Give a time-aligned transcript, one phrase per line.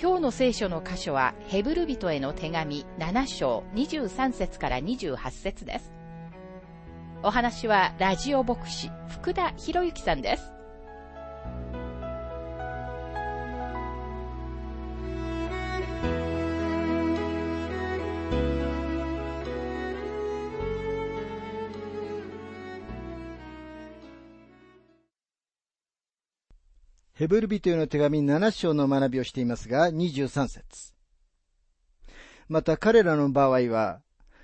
[0.00, 5.92] 今日の聖書の箇所はヘブル人への手紙7章23節から28節です。
[7.24, 10.57] お話はラジオ牧師福田博之さんです。
[27.18, 30.92] ヘブル人への手紙7章の学びをしていますが、23節
[32.46, 34.02] また彼らの場合は、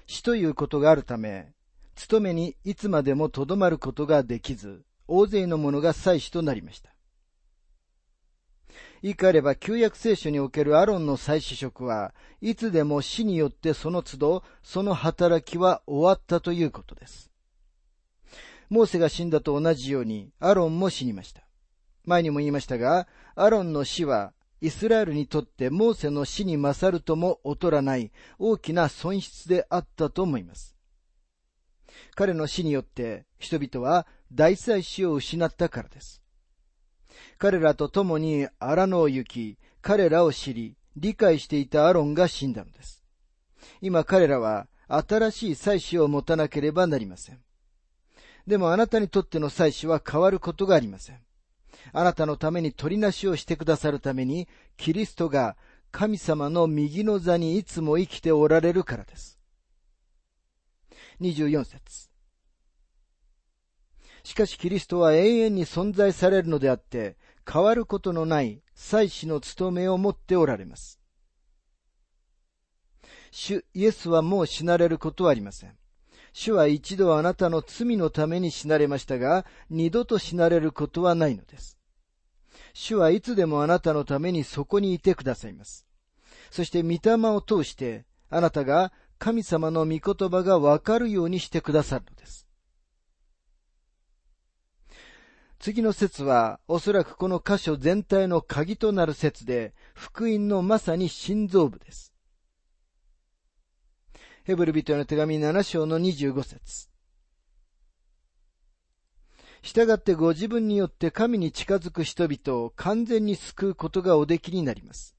[0.09, 1.53] 死ということがあるため、
[1.95, 6.91] 務めにいつまでもとどまることができず、大勢の者が祭司となりました。
[9.03, 17.31] 言い換えれば、旧約聖書におけるアロンの祭司職は、いつでも死によってその都度、その働きは終わったということです。
[18.69, 21.45] モーセが死んだと同じように、アロンも死にました。
[22.05, 30.75] 前にも言いましたが、アロンの死は、イスラエルにとってモーセの死に勝るとも劣らない大きな損失であったと思います。
[32.15, 36.23] 彼の死によって人々は大祭司を失ったからです。
[37.39, 43.05] 彼らと共に荒野を行き、彼らを知り、理解していたアロンが死んだのです。
[43.81, 47.41] 今彼らは新しい祭司を持たなければなりません。
[48.47, 51.24] でもあなたにとっての祭司は変わることがありません。
[51.93, 55.57] あなたのために取りなしをしてくださるために、キリストが
[55.91, 59.39] 神様の右の座にいつも生きておられるからです。
[61.21, 62.09] 24節
[64.25, 67.17] しかしキリストは永遠に存在されるのであって、
[67.51, 70.99] 変わることのない祭司の務めを持っておられます。
[73.31, 75.77] 主イエスはもう死なれることはありません。
[76.35, 81.79] 主は一度あなたの罪のために死なれましたが、二度と死なれることはないのです。
[82.75, 85.87] 主はいつでもあなたのためにそこにいてくださいます。
[86.51, 92.49] そして御霊を通して、あなたが神様の御言葉がわかるようにしてくださるのです。
[95.61, 102.14] 次の説は、おそらくこの箇所全体の鍵となる説で、福音のまさに心臓部です。
[104.47, 106.91] ヘブル人への手紙7章の25節
[109.63, 115.17] 従ってご自分によって神に近づく人々を完全に救うことがおできになります。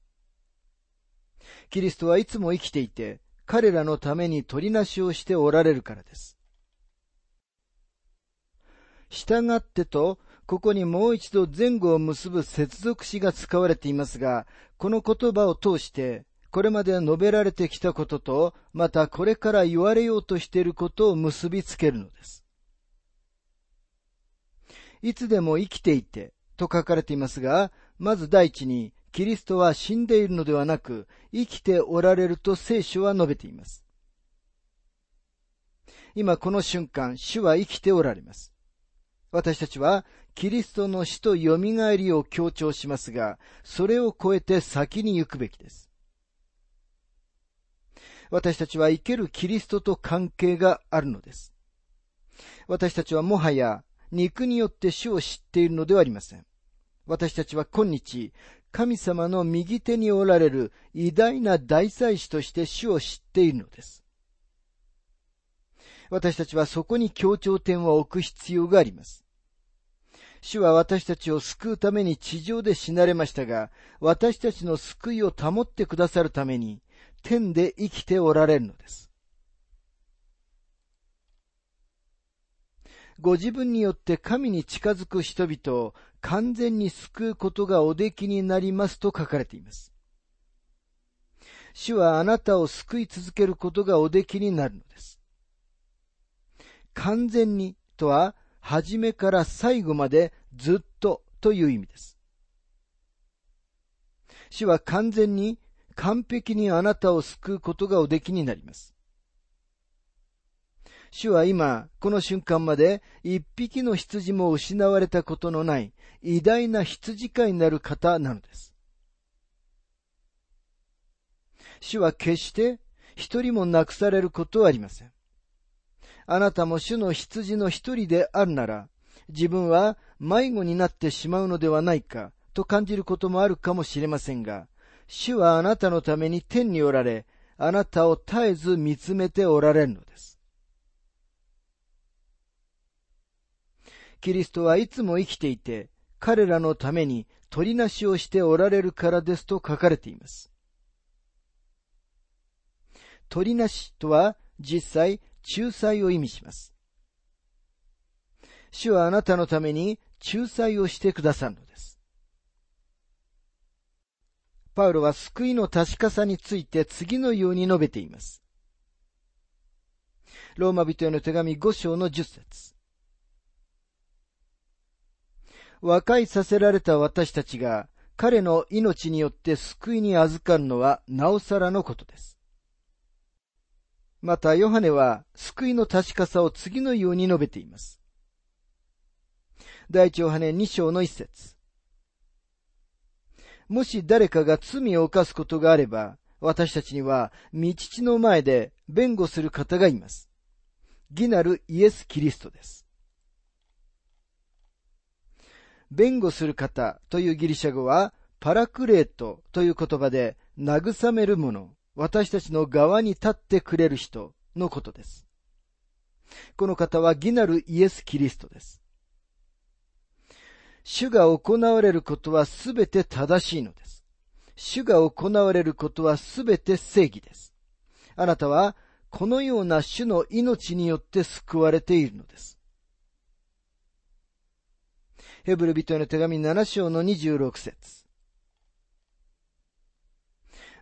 [1.70, 6.38] キリストはいつも生きていて、彼らのために取りなしをしておられるからです。
[9.08, 16.24] 従ってと、ここにもう一度前後を結ぶ接続詞が使われていますが、この言葉を通して、
[16.56, 22.46] これまで述べられてきたことと、またこれから言われようとしていることを結びつけるのです。
[25.02, 33.84] いつでも生きていてと書かれていますが、まず第一に、キリストは死んでいるのではなく、生きておられると聖書は述べています。
[36.14, 38.54] 今この瞬間、主は生きておられます。
[39.30, 41.58] 私たちは、キリストの死と蘇
[41.98, 45.85] りを強調しますが、それを超えて先に行くべきです。
[48.30, 51.52] 私たちは生けるキリストと関係があるのです。
[52.68, 56.46] 私たちはもはや肉によって主を知っているのではありません。
[57.06, 58.32] 私たちは今日、
[58.72, 64.04] 神様の右手におられる偉大な大祭司として主を知っているのです。
[66.10, 69.24] 私たちはそこに協調点を置く必要があります。
[70.40, 73.70] 主は私たちを救うために地上で死なれましたが、
[74.00, 76.82] 私たちの救いを保ってくださるために、
[77.26, 79.10] 天で生きておられるのです。
[83.20, 89.92] ご自分によって神に近づく人々を完全に救うことがおできになりますと書かれています。
[91.74, 95.18] 主はあなたを救い続けることがおできになるのです。
[96.94, 102.16] 完全にとは、初めから最後までずっとという意味です。
[104.48, 105.58] 主は完全に
[105.96, 108.94] 完璧にあなたを救うことがおできになります。
[111.10, 118.74] 主は今、この瞬間まで一匹の羊も失われたことのない偉大な羊飼いになる方なのです。
[121.80, 122.78] 主は決して
[123.14, 125.12] 一人もなくされることはありません。
[126.26, 128.88] あなたも主の羊の一人であるなら、
[129.28, 134.68] 自分は迷子になってしまうのではないかと感じることもあるかもしれませんが、
[135.06, 137.26] 主はあなたのために天におられ、
[137.56, 140.38] あなたを絶えず見つめておられるのです。
[144.20, 145.88] キリストはいつも生きていて、
[146.18, 150.50] 彼らのために取りなしをしておられるからですと書かれています。
[153.28, 155.20] 取りなしとは実際
[155.56, 156.74] 仲裁を意味します。
[158.70, 159.98] 主はあなたのために
[160.32, 161.95] 仲裁をしてくださるのです。
[164.76, 168.42] パウロは救いの確かさについて次のように述べています。
[170.56, 172.74] ローマ人への手紙5章の10節
[175.80, 182.38] 和解させられた私たちが彼の命によって救いに預かるのはなおさらのことです。
[184.20, 187.98] また、ヨハネは救いの確かさを次のように述べています。
[189.90, 191.55] 第一ヨハネ2章の一節。
[193.68, 200.28] もし誰かが罪を犯すことがあれば、私たちには、道地の前で弁護する方がいます。
[201.10, 202.86] 義なるイエス・キリストです。
[205.90, 215.26] 弁護する方というギリシャ語は、パラクレートという言葉で、慰める者、私たちの側に立ってくれる人のことです。
[216.56, 218.82] この方は義なるイエス・キリストです。
[220.88, 224.04] 主が行われることはすべて正しいのです。
[224.54, 227.52] 主が行われることはすべて正義です。
[228.14, 228.76] あなたは
[229.10, 232.56] このような主の命によって救われているのです。
[235.42, 238.04] ヘブル人への手紙7章の26節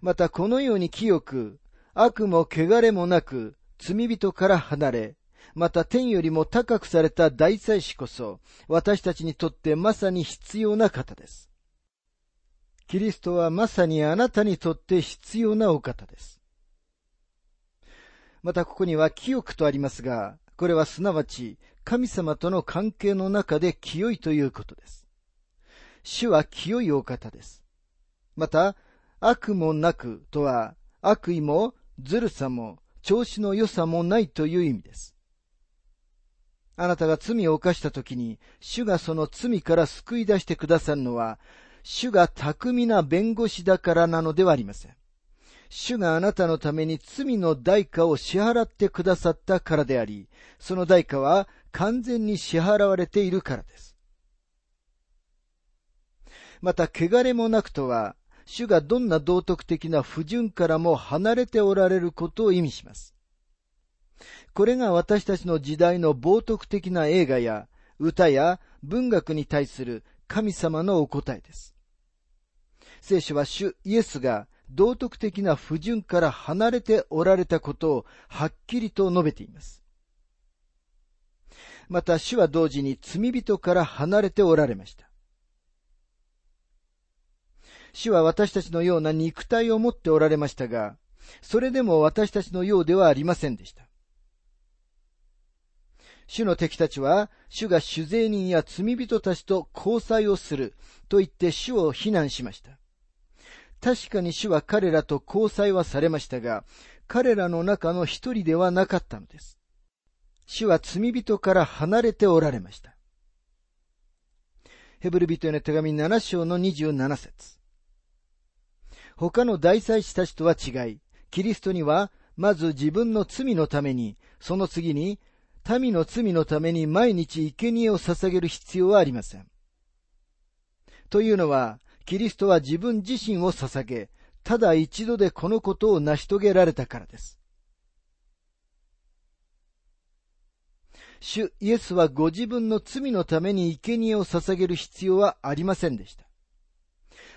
[0.03, 1.59] またこのように清く、
[1.95, 5.17] 悪も汚れもなく、罪人から離れ、
[5.55, 11.51] また天よりも高くされた大祭司こそ、私たちにとってまさに必要な方です。
[12.87, 16.41] キリストはまさにあなたにとって必要なお方です。
[18.43, 25.07] またここには清くとありますが、これはすなわち神様との関係の中で清いということです。
[26.03, 27.63] 主は清いお方です。
[28.37, 28.77] また、
[29.21, 35.14] 悪もなくとは、悪意もずるさも調子の良さもないという意味です。
[36.77, 41.39] あなたが罪を犯したときに、主がその罪から救い出してくださるのは、
[41.83, 44.97] 主が巧みな弁護士だからなのではありません。
[45.69, 50.29] 主があなたのために罪の代価を支払ってくださったからであり、
[50.59, 53.97] その代価は完全に支払われているからです。
[56.61, 58.17] また、汚れもなくとは、
[58.47, 63.14] 主がどんな道徳的な不純からも離れておられることを意味します。
[64.53, 67.69] これが私たちの時代の冒涜的な映画や
[67.99, 71.75] 歌や文学に対する神様のお答えです。
[73.01, 79.83] 聖書は主イエスが道徳的な不純から離れておられたことをはっきりと述べています。
[81.89, 85.09] また主は同時に罪人から離れておられました。
[87.93, 90.97] 主は私たちのような肉体を持っておられましたが、
[91.43, 93.87] それでも私たちのようではありませんでした。
[96.27, 100.75] 主の敵たちは、主が酒税人や罪人たちと交際をする
[101.09, 102.79] と言って主を非難しました。
[103.81, 106.65] 確かに主は彼らと交際はされましたが、
[107.07, 109.59] 彼らの中の一人ではなかったのです。
[110.47, 112.97] 主は罪人から離れておられました。
[115.01, 117.59] ヘブル人への手紙7章の27節
[119.17, 121.01] 他の大祭司たちとは違い、
[121.31, 125.21] キリストには、まず自分の罪のために、その次に、
[125.67, 129.47] 民の罪のために毎日生贄を捧げる必要はありません。
[131.09, 134.11] というのは、キリストは自分自身を捧げ、
[134.43, 137.39] ただ一度でこのことを成し遂げられたからです。
[141.21, 146.27] 主イエスはご自分の罪のために生贄を捧げる必要はありませんでした。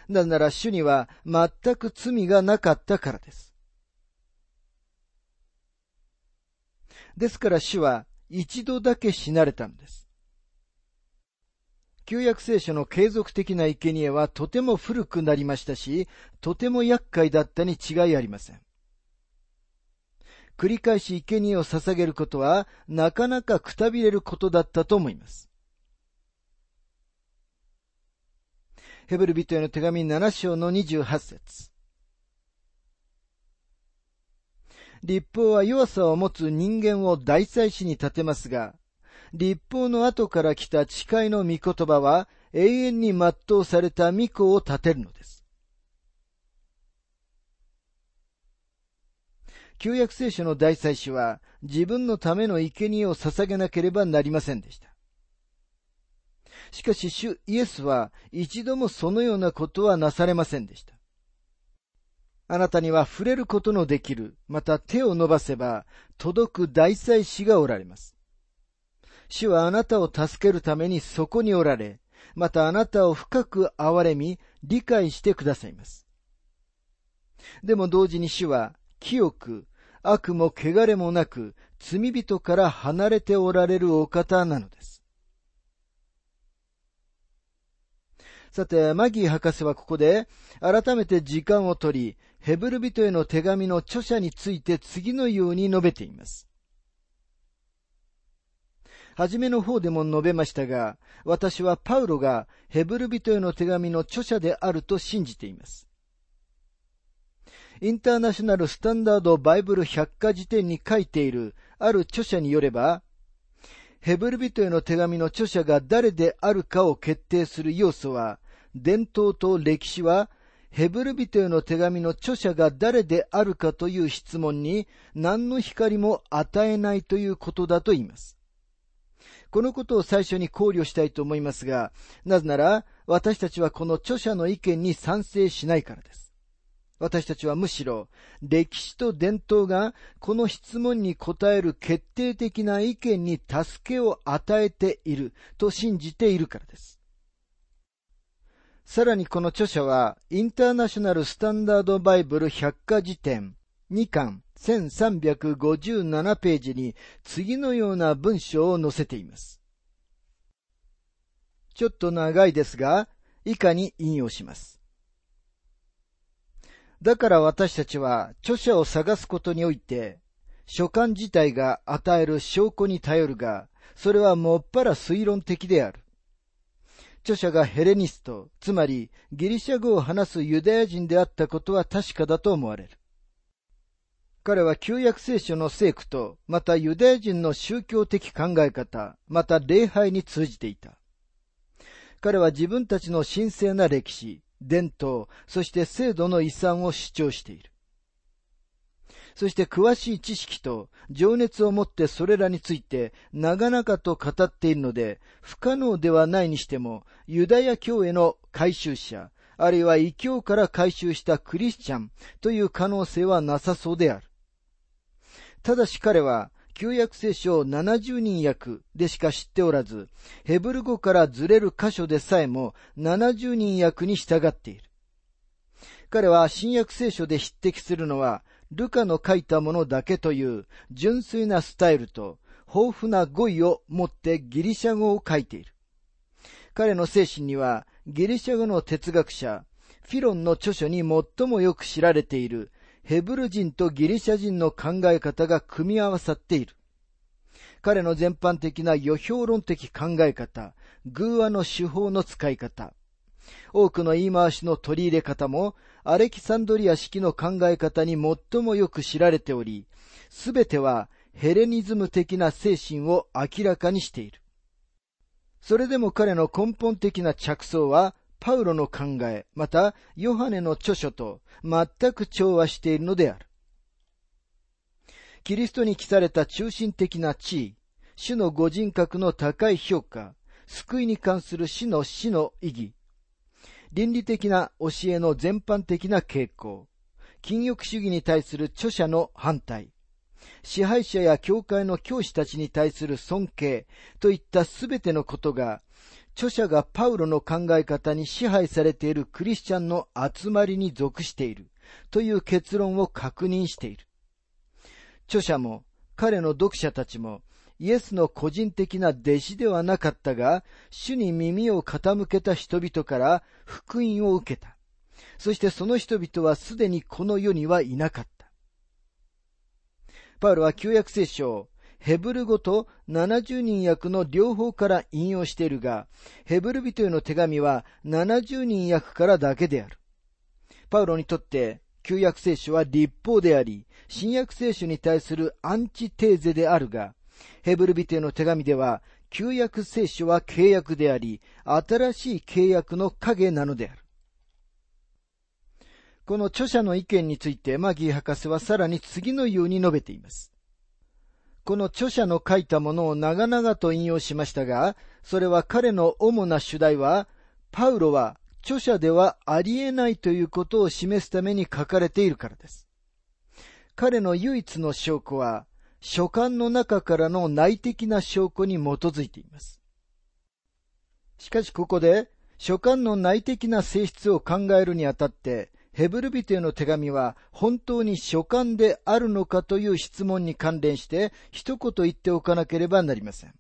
[0.10, 3.54] なぜなら主には全く罪がなかったからです。
[7.16, 10.08] ですから主は一度だけ死なれたのです。
[12.06, 16.08] 旧約聖書の継続的な生贄はとても古くなりましたし、
[16.40, 18.62] とても厄介だったに違いありません。
[20.58, 25.50] 繰り返し生贄を捧げることは、なかなかくたびれることだったと思います。
[29.08, 31.72] ヘブル人への手紙7章の28節
[35.08, 38.76] 立法は弱さを持つ人間を大祭司に立てますが、
[39.34, 45.46] 立法の後から来た誓いの御言葉は永遠に全うされた御子を立てるのです。
[49.78, 54.90] 旧約聖書の大祭司は自分のための生贄を捧げなければなりませんでした。
[56.72, 60.97] しかし主イエスは一度もそのようなことはなされませんでした。
[62.50, 65.86] あなたには触れることのできる、また手を伸ばせば
[66.18, 68.16] 届く大祭司がおられます。
[69.30, 72.00] 主はあなたを助けるためにそこにおられ、
[72.36, 76.08] またあなたを深く憐れみ、理解してくださいます。
[77.64, 79.68] でも同時に主は清く、
[80.02, 85.04] 悪も汚れもなく、罪人から離れておられるお方なのです。
[88.52, 90.28] さて、マギー博士はここで、
[90.62, 96.48] 改めて時間をとり、ヘブル人への手紙の著者について次のように述べています。
[99.16, 105.90] はじめの方でも述べましたが、私はパウロがヘブル人への手紙の著者であると信じています。
[107.82, 113.04] インターナショナルスタンダードバイブル百科事典に書いているある著者によれば、
[114.00, 118.40] ヘブル人への手紙の著者が誰であるかを決定する要素は、
[118.74, 120.30] 伝統と歴史は、
[120.78, 128.38] ヘブル人への手紙の著者が誰であるかという質問に何の光も与えないということだと言います。
[129.50, 131.92] このことを最初に考慮したいと思いますが、
[132.26, 136.32] なぜなら私たちはこの著者の意見に賛成しないからです。
[137.00, 138.08] 私たちはむしろ
[138.44, 146.97] 歴史と伝統がこの質問に答える決定的な意見に助けを与えていると信じているからです。
[148.88, 153.58] さらにこの著者はインターナショナルスタンダードバイブル百科事典
[153.92, 159.62] 2巻1357ページに次のような文章を載せています。
[161.76, 163.10] ちょっと長いですが、
[163.44, 164.80] 以下に引用します。
[167.02, 170.20] だから私たちは著者を探すことにおいて、
[170.66, 176.00] 書簡自体が与える証拠に頼るが、それはもっぱら推論的である。
[177.28, 182.92] 著者がヘレニスト、つまりギリシャ語を話すユダヤ人であったことは確かだと思われる。
[184.44, 190.98] 彼は旧約聖書の聖句と、またユダヤ人の宗教的考え方、また礼拝に通じていた。
[192.22, 197.72] 彼は自分たちの神聖な歴史、伝統、そして制度の遺産を主張している。
[199.38, 214.28] そして詳しい知識と情熱を持ってそれらについて長々と語っているので、不可能ではないにしても、ユダヤ教への改宗者、あるいは異教から改宗したクリスチャンという可能性はなさそうである。
[215.62, 220.10] ただし彼は旧約聖書70人訳でしか知っておらず、
[220.46, 224.84] ヘブル語からずれる箇所でさえも70人訳に従っている。
[226.10, 235.74] 彼は新約聖書で匹敵するのは、ルカの書いたものだけという純粋なスタイルと豊富な語彙を持ってギリシャ語を書いている。
[236.74, 239.66] 彼の精神にはギリシャ語の哲学者、
[240.04, 242.72] フィロンの著書に最もよく知られている
[243.04, 246.76] ヘブル人とギリシャ人の考え方が組み合わさっている。
[247.82, 250.74] 彼の全般的な予評論的考え方、
[251.06, 252.94] 偶話の手法の使い方、
[253.74, 259.86] 多くの言い回しの取り入れ方も、アレキサンドリア式の考え方に最もよく知られており、
[260.30, 264.42] すべてはヘレニズム的な精神を明らかにしている。
[265.62, 273.48] それでも彼の根本的な着想は、パウロの考え、またヨハネの著書と全く調和しているのである。
[275.44, 277.76] キリストに記された中心的な地位、
[278.16, 280.36] 主のご人格の高い評価、
[280.66, 282.94] 救いに関する死の死の意義、
[283.94, 286.88] 倫理的な教えの全般的な傾向、
[287.42, 289.92] 禁欲主義に対する著者の反対、
[290.64, 293.88] 支配者や教会の教師たちに対する尊敬
[294.20, 295.82] といったすべてのことが
[296.34, 301.72] 著者がパウロの考え方に支配されているクリスチャンの集まりに属している
[302.12, 304.06] という結論を確認している。
[305.28, 305.84] 著者も
[306.16, 307.42] 彼の読者たちも
[307.80, 314.76] イエスの個人的な弟子ではなかったが、主に耳を傾けた人々から福音を受けた。
[315.38, 318.52] そしてその人々はすでにこの世にはいなかった。
[320.40, 321.70] パウロは旧約聖書を
[322.00, 326.08] ヘブル語と70人訳の両方から引用しているが、
[326.46, 329.98] ヘブル人への手紙は70人訳からだけである。
[330.90, 337.14] パウロにとって、旧約聖書は立法であり、新約聖書に対するアンチテーゼであるが、
[337.62, 344.04] ヘブルビテの手紙では、旧約聖書は契約であり、新しい契約の影なのである。
[346.26, 350.52] この著者の意見についてマギー博士はさらに次のように述べています。
[351.64, 357.28] この著者の書いたものを長々と引用しましたが、それは彼の主な主題は、
[357.72, 362.88] パウロは著者ではありえないということを示すために書かれているからです。
[363.96, 365.66] 彼の唯一の証拠は、
[366.00, 369.82] 書簡の中からの内的な証拠に基づいています。
[371.38, 383.54] しかしここで、書簡の内的な性質を考えるにあたって、ヘブルビテの手紙は本当に書簡であるのかという質問に関連して一言言っておかなければなりません。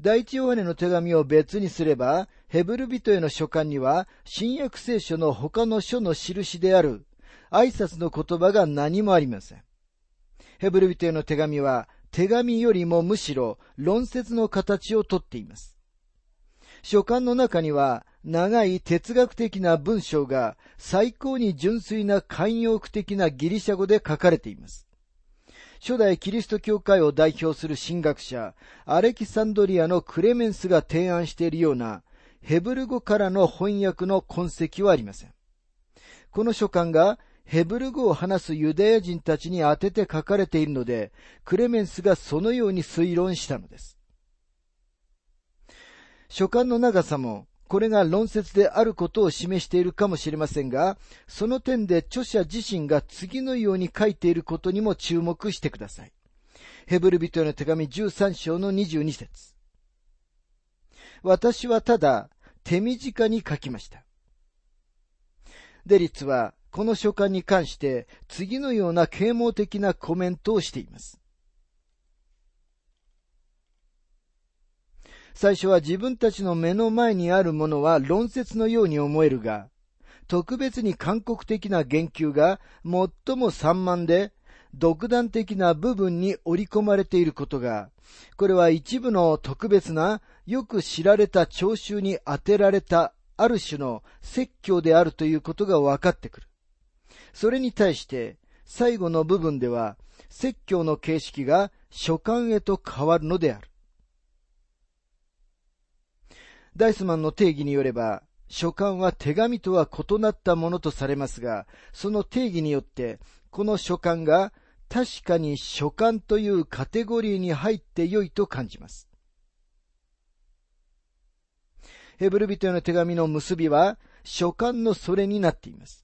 [0.00, 7.06] 第一ヨハネの手紙を別にすれば、ヘブル人への書簡には、新約聖書の他の書の印である、
[7.50, 9.62] 挨拶の言葉が何もありません。
[10.64, 15.76] ヘブル人への手紙は、手紙よりもむしろ論説の形をとっています。
[16.82, 24.88] 書簡の中には、長い哲学的な文章が最高に純粋な慣用句的なギリシャ語で書かれています。
[25.80, 28.54] 初代キリスト教会を代表する神学者、
[28.86, 32.02] アレキサンドリアのクレメンスが提案しているような
[32.40, 35.34] ヘブル語からの翻訳の痕跡はありません。
[36.30, 41.12] この書簡がヘブル語を話すユダヤ人たちに当てて書かれているので、
[41.44, 43.98] クレメンスがそのように推論したのです。
[46.28, 50.96] 書簡の長さもこれが論説であることを示しているかもしれませんが、
[51.26, 56.12] その点で著者自身が次のように書いていることにも注目してください。
[56.86, 59.54] ヘブル人への手紙13章の22節
[61.22, 62.28] 私はただ
[62.62, 64.04] 手短に書きました。
[65.86, 71.20] デリッツはこの書簡に関して次のような啓蒙的なコメントをしています。
[75.34, 79.68] 最初は自分たちの目の前にあるものは論説のように思えるが、
[80.26, 84.32] 特別に韓国的な言及が最も散漫で、
[84.74, 87.90] 独断的な部分に織り込まれていることが、
[88.36, 96.48] これは一部の特別な、よく知られた聴衆に当てられたある種の説教であるということが分かってくる。
[97.34, 99.98] それに対して、最後の部分では、
[100.30, 103.68] 説教の形式が書簡へと変わるのである。
[106.76, 113.18] ダイスマンの定義によれば、書簡は手紙とは異なったものとされますが、その定義によって、
[113.50, 114.52] この書簡が
[114.88, 119.08] 確かに書簡というカテゴリーに入って良いと感じます。
[122.16, 126.03] ヘブル人への手紙の結びは、書簡のそれになっています。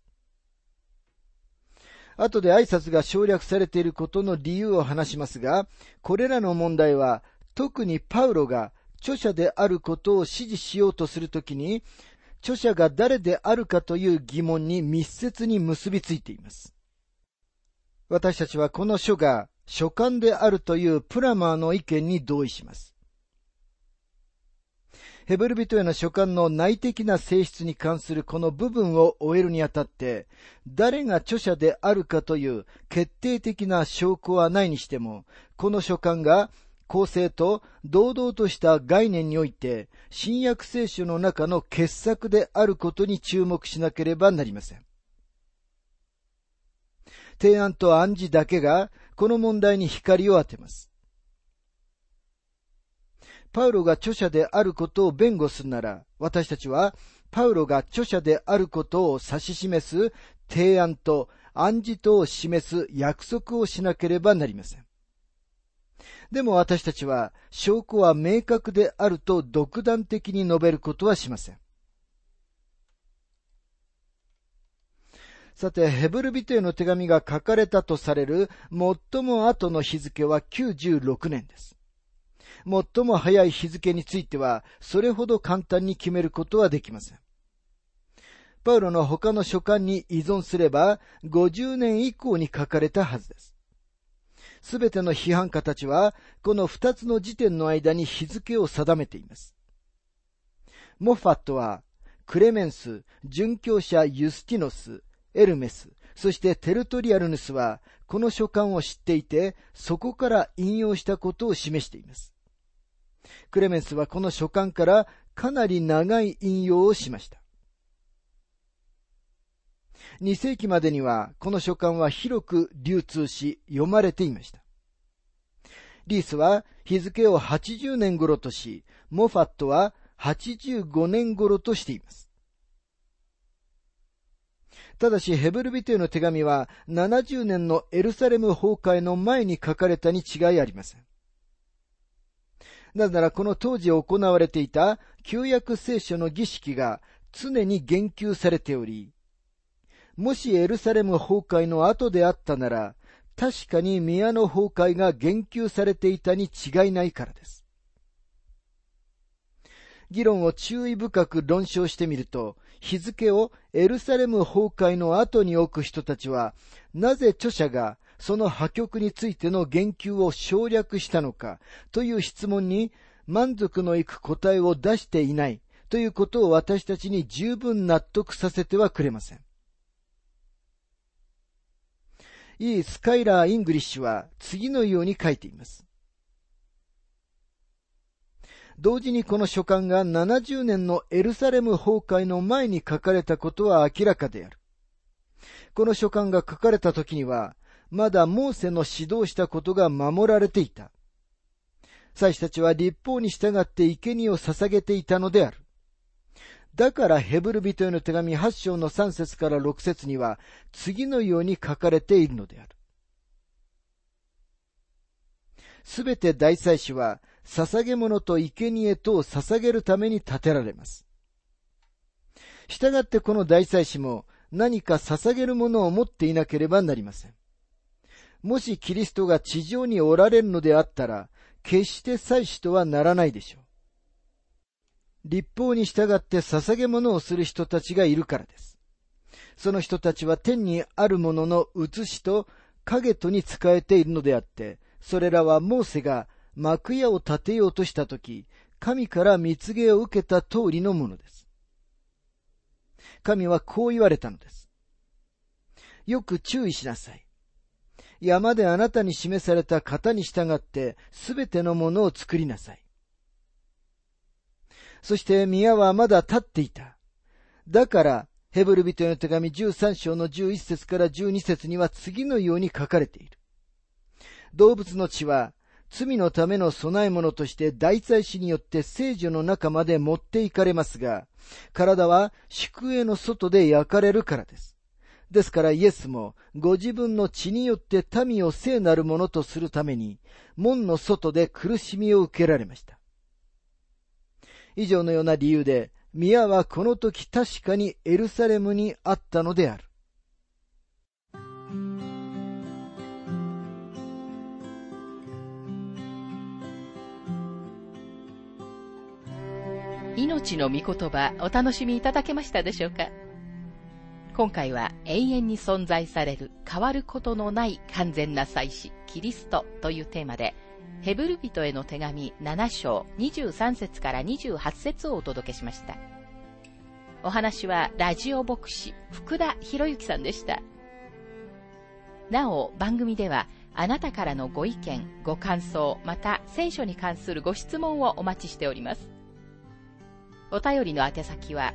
[2.23, 5.67] 後で挨拶が省略されていることの理由を話しますが、
[6.03, 7.23] これらの問題は、
[7.55, 11.83] 特にパウロが著者であることを指示しようとするときに、
[12.43, 16.75] 著者が誰であるかという疑問に密接に結びついています。
[18.11, 22.90] 私たちはこの書が書簡であるというプラマーの意見に同意します。
[25.31, 30.27] ヘブル人への書簡の内的な性質に関するこの部分を終えるにあたって、
[30.67, 35.25] 誰が著者であるかという決定的な証拠はないにしても、
[35.57, 36.51] この書簡が
[36.89, 44.85] 公正と堂々とした概念において、新約聖書の中の傑作であることに注目しなければなりません。
[47.41, 50.90] 提案と暗示だけが、この問題に光を当てます。
[53.53, 56.95] パウロが著者であることを弁護するなら、私たちは、
[57.31, 60.13] パウロが著者であることを指し示す
[60.49, 64.85] 提案と暗示とを示す約束をしなければなりません。
[66.31, 71.59] でも私たちは証拠は明確であると独断的に述べることはしません。
[75.55, 78.49] さて、ヘブル人への手紙が書かれたとされる
[79.13, 81.80] 最も後の日付は96年です。
[82.65, 87.19] 最も早い日付については、それほど簡単に決めることはできません。
[88.63, 93.55] パウロの他の書簡に依存すれば、50年以降に書かれたはずです。
[94.63, 99.55] すべての批判家たちは、この二つの時点の間に日付を定めています。
[100.99, 101.83] モファットは、
[102.27, 105.03] クレメンス、殉教者ユスティノス、
[105.35, 112.35] エルメス、そしてテルトリアルヌスは、この書簡を知っていて、そこから引用したことを示しています。
[113.51, 117.41] クレメンスはこの書簡からかなり長い引用をしました。
[120.21, 124.63] 2世紀までにはこの書簡は広く流通し読まれていました。
[126.07, 132.29] リースは日付を80年頃とし、モファットは85年頃としています。
[134.99, 141.05] ただし、ヘブル人への手紙は70年のエルサレム崩壊の前に書かれたに違いありません。
[142.95, 147.01] なぜならこの当時行われていた旧約聖書の儀式が
[147.33, 149.13] 常に言及されており、
[150.17, 152.95] もしエルサレム崩壊の後であったなら、
[153.37, 157.65] 確かに宮の崩壊が言及されていたに違いないからです。
[160.11, 166.55] 議論を注意深く論証してみると、日付をエルサレム崩壊の後に置く人たちは、
[166.93, 171.59] なぜ著者がその破局についての言及を省略したのか
[171.91, 172.93] という質問に
[173.27, 179.41] 満足のいく答えを出していないということを私たちに十分納得させてはくれません。
[182.59, 185.87] イー・スカイラー・イングリッシュは次のように書いています。
[188.79, 194.59] 同時にこの書簡が70年のエルサレム崩壊の前に書かれたことは明らかである。
[195.75, 197.57] この書簡が書かれた時には、
[197.91, 200.91] まだモーセの指導したことが守られていた。
[202.15, 205.59] 祭司たちは立法に従って生贄を捧げていたのである。
[206.75, 210.39] だからヘブル人への手紙8章の3節から6節には
[210.73, 212.69] 次のように書かれているのである。
[215.83, 221.07] すべて大祭司は捧げ物と生贄とを捧げるために建てられます。
[222.69, 227.35] したがってこの大祭司も何か捧げるものを持っていなければなりません。
[228.43, 231.29] もしキリストが地上におられるのであったら、
[231.63, 233.63] 決して祭司とはならないでしょう。
[235.27, 238.79] 立法に従って捧げ物をする人たちがいるからです。
[239.57, 242.49] その人たちは天にあるものの写しと
[242.85, 248.47] 影とに仕えているのであって、それらはモーセが幕屋を建てようとしたとき、
[248.79, 251.47] 神から蜜毛を受けた通りのものです。
[253.23, 254.71] 神はこう言われたのです。
[256.07, 257.27] よく注意しなさい。
[258.21, 262.83] 山であなたに示された型に従ってすべてのものを作りなさい。
[265.03, 266.97] そして宮はまだ立っていた。
[267.69, 273.39] だから、ヘブル人への手紙13章の11節から12節には次のように書かれている。
[274.55, 275.53] 動物の血は
[275.89, 281.27] 罪のための備え物として大祭司によって聖女の中まで持っていかれますが、
[281.73, 284.77] 体は宿営の外で焼かれるからです。
[285.31, 290.19] ですからイエスもご自分の血によって民を聖なるものとするために
[290.57, 292.99] 門の外で苦しみを受けられました。
[294.77, 299.85] 以上のような理由で、宮はこの時確かにエルサレムにあったのである。
[310.17, 313.09] 命の御言葉お楽しみいただけましたでしょうか？
[314.37, 320.55] 今回は永遠に存在される変わることのない完全な祭司キリストというテーマで
[321.03, 325.97] ヘブル人への手紙7章23節から28節をお届けしました。
[327.23, 330.63] お話はラジオ牧師福田博之さんでした。
[332.31, 339.11] なお番組ではあなたからのご意見、ご感想、また聖書に関するご質問をお待ちしております。
[340.51, 341.75] お便りの宛先は